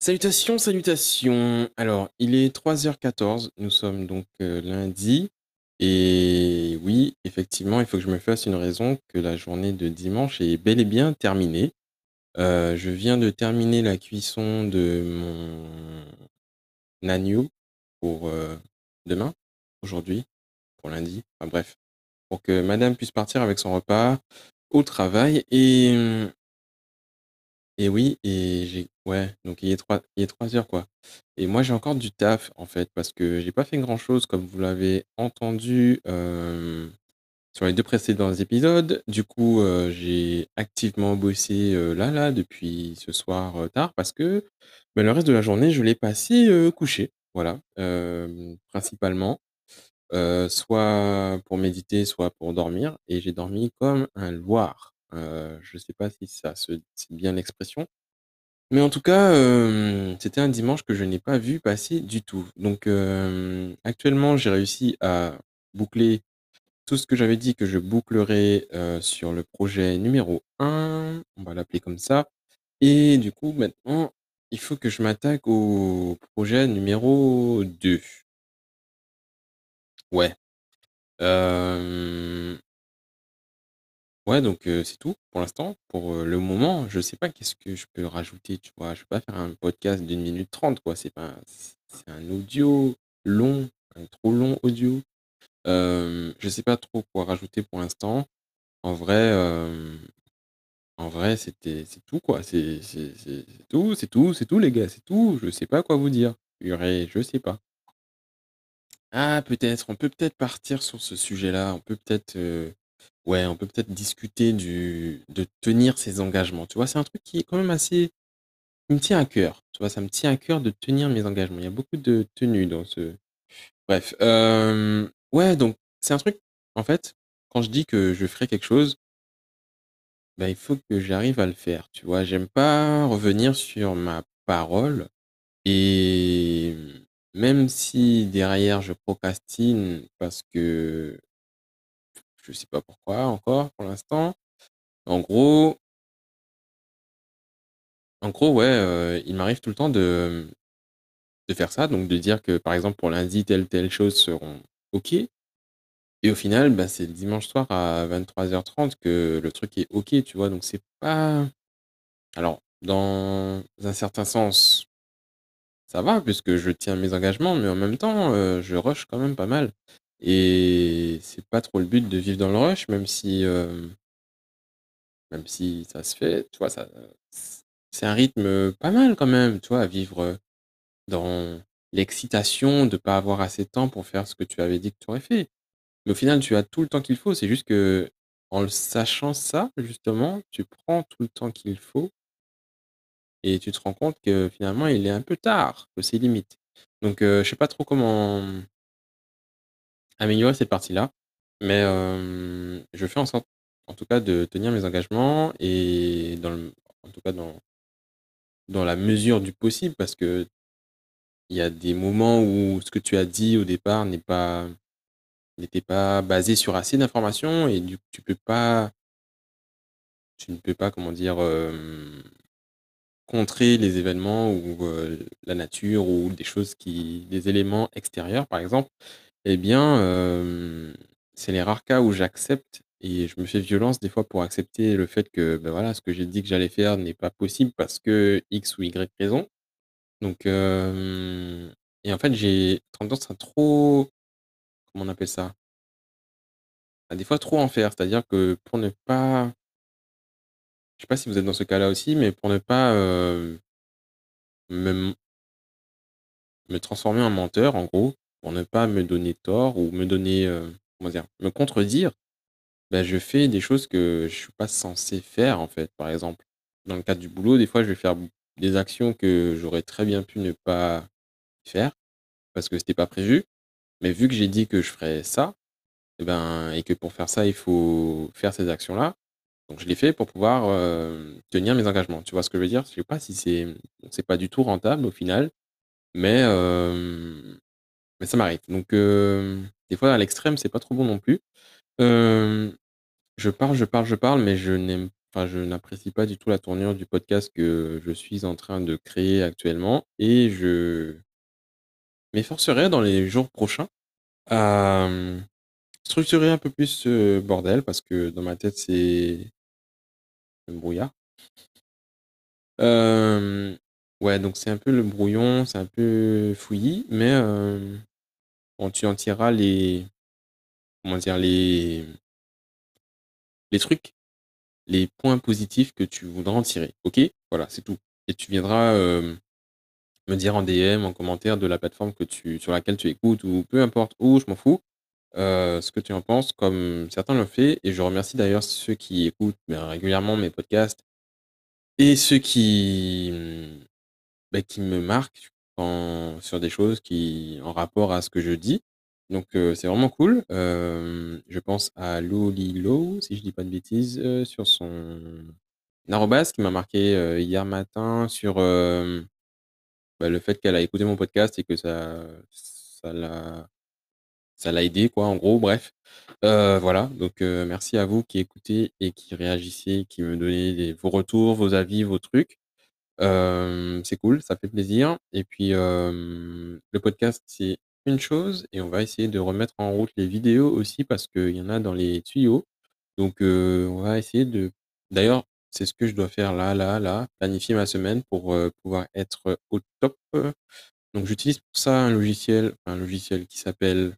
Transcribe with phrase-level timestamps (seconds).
[0.00, 1.70] Salutations, salutations.
[1.78, 5.30] Alors, il est 3h14, nous sommes donc euh, lundi.
[5.80, 9.88] Et oui, effectivement, il faut que je me fasse une raison que la journée de
[9.88, 11.72] dimanche est bel et bien terminée.
[12.36, 15.02] Euh, je viens de terminer la cuisson de
[17.02, 17.48] mon agneau
[18.00, 18.56] pour euh,
[19.06, 19.32] demain,
[19.82, 20.24] aujourd'hui,
[20.82, 21.22] pour lundi.
[21.40, 21.76] Enfin bref,
[22.28, 24.18] pour que madame puisse partir avec son repas
[24.68, 25.44] au travail.
[25.50, 26.28] Et
[27.78, 30.86] et oui, et j'ai ouais, donc il est trois il est quoi.
[31.36, 34.46] Et moi, j'ai encore du taf, en fait, parce que j'ai pas fait grand-chose, comme
[34.46, 36.00] vous l'avez entendu,
[37.56, 39.02] sur les deux précédents épisodes.
[39.08, 44.44] Du coup, j'ai activement bossé, là, là, depuis ce soir, tard, parce que,
[44.96, 47.12] bah, le reste de la journée, je l'ai passé, couché.
[47.34, 47.60] Voilà,
[48.72, 49.40] principalement,
[50.48, 54.93] soit pour méditer, soit pour dormir et j'ai dormi comme un loir.
[55.14, 57.86] Heu, je sais pas si ça se dit bien l'expression?
[58.70, 59.32] Mais en tout cas,
[60.20, 62.48] c'était un dimanche que je n'ai pas vu passer du tout.
[62.56, 62.88] Donc,
[63.84, 65.38] actuellement, j'ai réussi à
[65.74, 66.22] boucler
[66.86, 71.22] tout ce que j'avais dit que je bouclerais, heu, sur le projet numéro un.
[71.36, 72.28] on va l'appeler comme ça.
[72.82, 74.12] Et du coup, maintenant,
[74.52, 78.02] il faut que je m'attaque au projet numéro 2.
[80.12, 80.34] Ouais.
[81.20, 82.60] Hem
[84.26, 86.88] Ouais, donc c'est tout pour l'instant, pour, le moment.
[86.88, 88.94] Je sais pas qu'est-ce que je peux rajouter, tu vois?
[88.94, 90.96] Je vais pas faire un podcast d'une minute trente, quoi.
[90.96, 91.34] C'est pas
[91.88, 95.00] c'est un audio long, un trop long audio.
[95.66, 98.26] Hem, je sais pas trop quoi rajouter pour l'instant.
[98.82, 99.32] En vrai,
[100.96, 102.42] en vrai, c'était c'est tout, quoi.
[102.42, 102.80] C'est
[103.68, 105.38] tout, c'est tout, c'est tout, les gars, c'est tout.
[105.42, 106.34] Je sais pas quoi vous dire.
[106.60, 107.60] Purée, je sais pas.
[109.12, 111.74] Ah peut-être, on peut peut-être partir sur ce sujet-là.
[111.74, 112.36] On peut peut-être,
[113.26, 116.66] ouais, on peut peut-être discuter du de tenir ses engagements.
[116.66, 116.86] Tu vois?
[116.86, 118.10] C'est un truc qui est quand même assez
[118.88, 119.62] qui me tient à cœur.
[119.72, 119.90] Tu vois?
[119.90, 121.58] Ça me tient à cœur de tenir mes engagements.
[121.58, 123.14] Il y a beaucoup de tenue dans ce
[123.88, 126.40] bref, hem, ouais, donc c'est un truc
[126.76, 127.14] en fait,
[127.50, 128.96] quand je dis que je ferai quelque chose
[130.38, 132.24] bah, il faut que j'arrive à le faire, tu vois?
[132.24, 135.08] J'aime pas revenir sur ma parole
[135.66, 136.76] et
[137.34, 141.18] même si derrière je procrastine parce que
[142.44, 144.34] je sais pas pourquoi encore pour l'instant.
[145.06, 145.78] En gros
[148.22, 149.88] en gros, ouais, heu, il m'arrive tout le temps
[151.48, 154.60] de faire ça, donc de dire que, par exemple, pour lundi, telle, telle chose seront
[154.92, 155.14] OK
[156.24, 160.36] et au final, bah, c'est dimanche soir à 23:30 que le truc est OK, tu
[160.36, 160.48] vois?
[160.50, 161.46] Donc c'est pas
[162.36, 164.86] alors dans un certain sens
[165.90, 169.18] ça va puisque je tiens mes engagements, mais en même temps, heu, je rush quand
[169.18, 169.70] même pas mal
[170.24, 173.44] et c'est pas trop le but de vivre dans le rush, même si,
[175.46, 176.58] si ça se fait, tu?
[176.68, 176.88] Ça
[177.90, 179.74] c'est un rythme, pas mal quand même, tu?
[179.74, 180.38] À vivre,
[181.08, 181.60] dans
[181.92, 184.98] l'excitation de pas avoir assez de temps pour faire ce que tu avais dit que
[185.00, 185.50] tu aurais fait.
[186.06, 188.10] Mais au final, tu as tout le temps qu'il faut, c'est juste que
[188.50, 192.10] en sachant ça, justement, tu prends tout le temps qu'il faut
[193.42, 196.58] et tu te rends compte que finalement, il est un peu tard, que c'est limite.
[197.02, 198.42] Donc, heu, je sais pas trop comment
[200.18, 201.10] améliorer cette partie-là,
[201.60, 201.82] mais,
[202.94, 203.46] je fais en sorte,
[203.86, 206.58] en tout cas, de tenir mes engagements et dans
[207.02, 207.60] en tout cas dans
[208.68, 210.46] dans la mesure du possible parce que
[211.50, 214.66] il y a des moments où ce que tu as dit au départ n'est pas
[215.58, 218.92] n'était pas basé sur assez d'informations et du coup, tu peux pas
[220.38, 221.36] tu ne peux pas, comment dire,
[223.26, 224.78] contrer les événements ou,
[225.44, 228.88] la nature ou des choses qui des éléments extérieurs, par exemple.
[229.46, 229.98] Eh bien,
[231.34, 234.96] c'est les rares cas où j'accepte et je me fais violence des fois pour accepter
[234.96, 237.72] le fait que, bah, voilà, ce que j'ai dit que j'allais faire n'est pas possible
[237.76, 239.46] parce que X ou Y raison.
[240.22, 241.72] Donc, hem
[242.04, 244.10] et en fait, j'ai tendance à trop
[244.92, 245.54] comment on appelle ça?
[247.10, 247.92] À des fois trop en faire.
[247.92, 249.54] C'est-à-dire que pour ne pas
[250.98, 252.92] je sais pas si vous êtes dans ce cas-là aussi, mais pour ne pas,
[254.70, 255.14] me
[256.68, 260.46] me transformer en menteur, en gros, pour ne pas me donner tort ou me donner,
[261.10, 261.26] dire?
[261.40, 262.12] Me contredire,
[262.90, 265.90] bah, je fais des choses que je suis pas censé faire, en fait.
[265.96, 266.46] Par exemple,
[266.86, 268.16] dans le cadre du boulot, des fois, je vais faire
[268.58, 271.06] des actions que j'aurais très bien pu ne pas
[271.64, 271.92] faire
[272.54, 273.44] parce que c'était pas prévu.
[274.02, 275.54] Mais vu que j'ai dit que je ferais ça
[276.20, 279.16] et ben et que pour faire ça, il faut faire ces actions-là,
[279.70, 282.22] donc je les fais pour pouvoir, hem, tenir mes engagements.
[282.22, 282.84] Tu vois ce que je veux dire?
[282.86, 283.68] Je sais pas si c'est
[284.12, 285.50] c'est pas du tout rentable au final,
[286.14, 287.58] mais hem,
[288.20, 288.60] mais ça m'arrive.
[288.68, 291.40] Donc des fois à l'extrême, c'est pas trop bon non plus.
[291.98, 295.08] Je parle, je parle, je parle, mais je
[295.46, 298.96] je n'apprécie pas du tout la tournure du podcast que je suis en train de
[298.96, 301.16] créer actuellement et je
[302.32, 303.88] m'efforcerai dans les jours prochains
[304.48, 305.08] à,
[306.04, 309.50] structurer un peu plus ce bordel parce que dans ma tête, c'est
[310.68, 311.10] le brouillard.
[312.78, 313.78] Hem,
[314.24, 317.40] ouais, donc c'est un peu le brouillon, c'est un peu fouillis, mais
[318.78, 320.06] bon, tu en tireras les
[321.02, 321.38] comment dire?
[321.38, 322.04] Les
[323.72, 324.14] les trucs,
[324.86, 327.20] les points positifs que tu voudras en tirer, OK?
[327.50, 327.98] Voilà, c'est tout
[328.28, 329.38] et tu viendras, hem,
[330.28, 333.44] me dire en DM, en commentaire de la plateforme que tu sur laquelle tu écoutes
[333.44, 334.80] ou peu importe où, je m'en fous,
[335.36, 338.94] heu, ce que tu en penses comme certains l'ont fait et je remercie d'ailleurs ceux
[338.94, 341.04] qui écoutent, ben, régulièrement mes podcasts
[341.98, 343.32] et ceux qui,
[344.54, 348.52] bah, qui me marquent en sur des choses qui en rapport à ce que je
[348.52, 348.82] dis.
[349.30, 350.44] Donc c'est vraiment cool.
[350.50, 355.20] Je pense à Lolilo, si je dis pas de bêtises, sur son
[356.10, 358.54] arrobase qui m'a marqué, hier matin sur,
[360.20, 363.68] bah, le fait qu'elle a écouté mon podcast et que ça ça l'a
[364.56, 365.92] ça aidé quoi, en gros, bref.
[366.42, 371.54] Voilà, donc merci à vous qui écoutez et qui réagissez, qui me donnez vos retours,
[371.56, 372.58] vos avis, vos trucs.
[373.18, 379.02] C'est cool, ça fait plaisir et puis, le podcast, c'est une chose et on va
[379.02, 382.22] essayer de remettre en route les vidéos aussi parce qu'il y en a dans les
[382.22, 382.66] tuyaux.
[383.18, 384.72] Donc on va essayer de
[385.10, 389.06] d'ailleurs, c'est ce que je dois faire là, là, là, planifier ma semaine pour, pouvoir
[389.14, 390.18] être au top.
[391.14, 394.16] Donc j'utilise pour ça un logiciel un logiciel qui s'appelle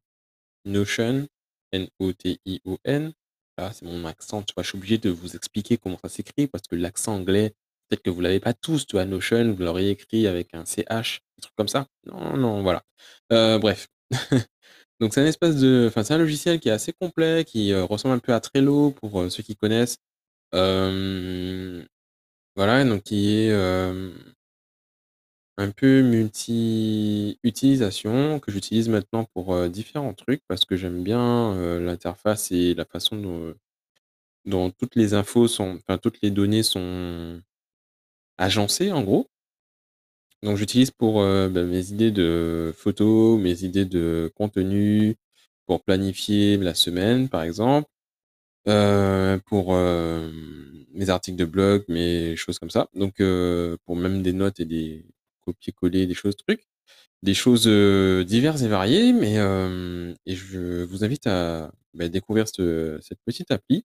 [0.65, 1.29] Notion,
[1.73, 3.13] N-O-T-I-O-N.
[3.59, 4.45] Là, c'est mon accent?
[4.59, 7.55] Je suis obligé de vous expliquer comment ça s'écrit parce que l'accent anglais,
[7.89, 8.97] peut-être que vous l'avez pas tous, tu?
[8.97, 11.87] Notion, vous l'auriez écrit avec un CH, un truc comme ça.
[12.05, 12.83] Non, non, voilà.
[13.31, 13.89] Bref.
[15.01, 18.15] Donc c'est un espèce de enfin, c'est un logiciel qui est assez complet, qui, ressemble
[18.15, 19.99] un peu à Trello pour, ceux qui connaissent.
[22.57, 23.53] Voilà, donc qui est,
[25.59, 32.75] un peu multi-utilisation, que j'utilise maintenant pour, différents trucs parce que j'aime bien, l'interface et
[32.75, 33.55] la façon dont,
[34.47, 37.43] dont toutes les infos sont enfin, toutes les données sont
[38.39, 39.29] agencées, en gros.
[40.43, 45.17] Donc j'utilise pour, heu, bah, mes idées de photos, mes idées de contenu,
[45.67, 47.89] pour planifier la semaine, par exemple,
[48.69, 52.89] heu, pour, hem, mes articles de blog, mes choses comme ça.
[52.95, 53.17] Donc
[53.87, 55.07] pour même des notes et des
[55.43, 56.65] copier-coller, des choses, trucs.
[57.23, 57.69] Des choses,
[58.27, 59.37] diverses et variées, mais
[60.27, 63.85] et je vous invite à, bah, découvrir ce cette petite appli.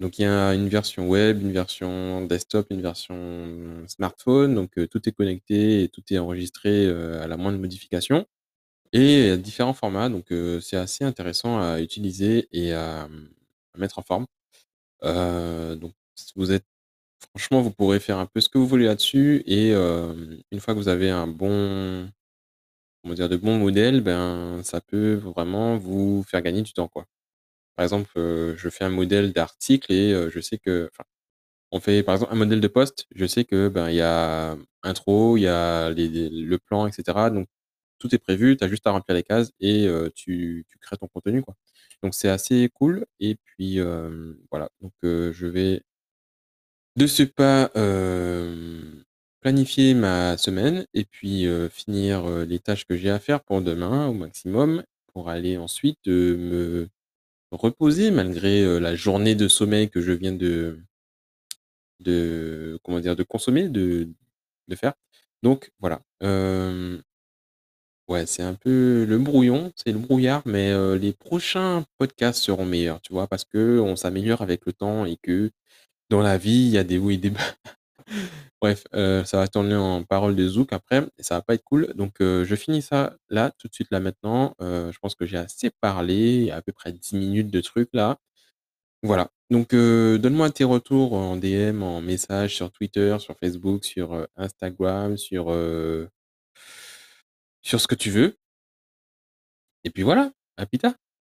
[0.00, 4.86] Donc il y a une version web, une version desktop, une version smartphone, donc heu,
[4.88, 8.26] tout est connecté et tout est enregistré, heu, à la moindre modification
[8.92, 13.08] et différents formats, donc heu, c'est assez intéressant à utiliser et à,
[13.78, 14.26] mettre en forme.
[15.02, 15.92] Donc
[16.36, 16.64] vous êtes
[17.30, 20.78] franchement, vous pourrez faire un peu ce que vous voulez là-dessus et une fois que
[20.80, 22.10] vous avez un bon
[23.02, 23.28] comment dire?
[23.28, 27.06] De bons modèles, ben, ça peut vraiment vous faire gagner du temps, quoi.
[27.76, 28.10] Par exemple,
[28.56, 31.04] je fais un modèle d'article et je sais que enfin,
[31.72, 34.56] on fait par exemple un modèle de post, je sais que, ben, il y a
[34.84, 37.48] intro, il y a le plan et cetera, donc
[38.00, 41.42] tout est prévu, tu as juste à remplir les cases et tu crées ton contenu,
[41.42, 41.54] quoi.
[42.02, 43.80] Donc c'est assez cool et puis,
[44.50, 45.82] voilà, donc je vais
[46.96, 47.70] de ce pas,
[49.40, 54.12] planifier ma semaine et puis, finir, les tâches que j'ai à faire pour demain au
[54.14, 56.88] maximum, pour aller ensuite, me
[57.52, 60.78] reposer malgré, heu, la journée de sommeil que je viens de
[62.00, 63.16] de comment dire?
[63.16, 64.08] De consommer, de
[64.76, 64.94] faire.
[65.42, 66.00] Donc voilà,
[68.08, 72.66] ouais, c'est un peu le brouillon, c'est le brouillard, mais heu, les prochains podcasts seront
[72.66, 73.26] meilleurs, tu vois?
[73.26, 75.50] Parce qu'on s'améliore avec le temps et que
[76.10, 77.40] dans la vie, il y a des hauts et des bas.
[78.60, 81.64] Bref, heu, ça va tourner en paroles de zouk après et ça va pas être
[81.64, 81.92] cool.
[81.96, 84.54] Donc heu, je finis ça là, tout de suite, là, maintenant.
[84.62, 87.50] Heu, je pense que j'ai assez parlé, il y a à peu près 10 minutes
[87.50, 88.18] de trucs là.
[89.02, 95.16] Voilà, donc donne-moi tes retours en DM, en message sur Twitter, sur Facebook, sur, Instagram,
[95.18, 95.50] sur,
[97.62, 98.36] sur ce que tu veux.
[99.84, 100.94] Et puis voilà, à tard.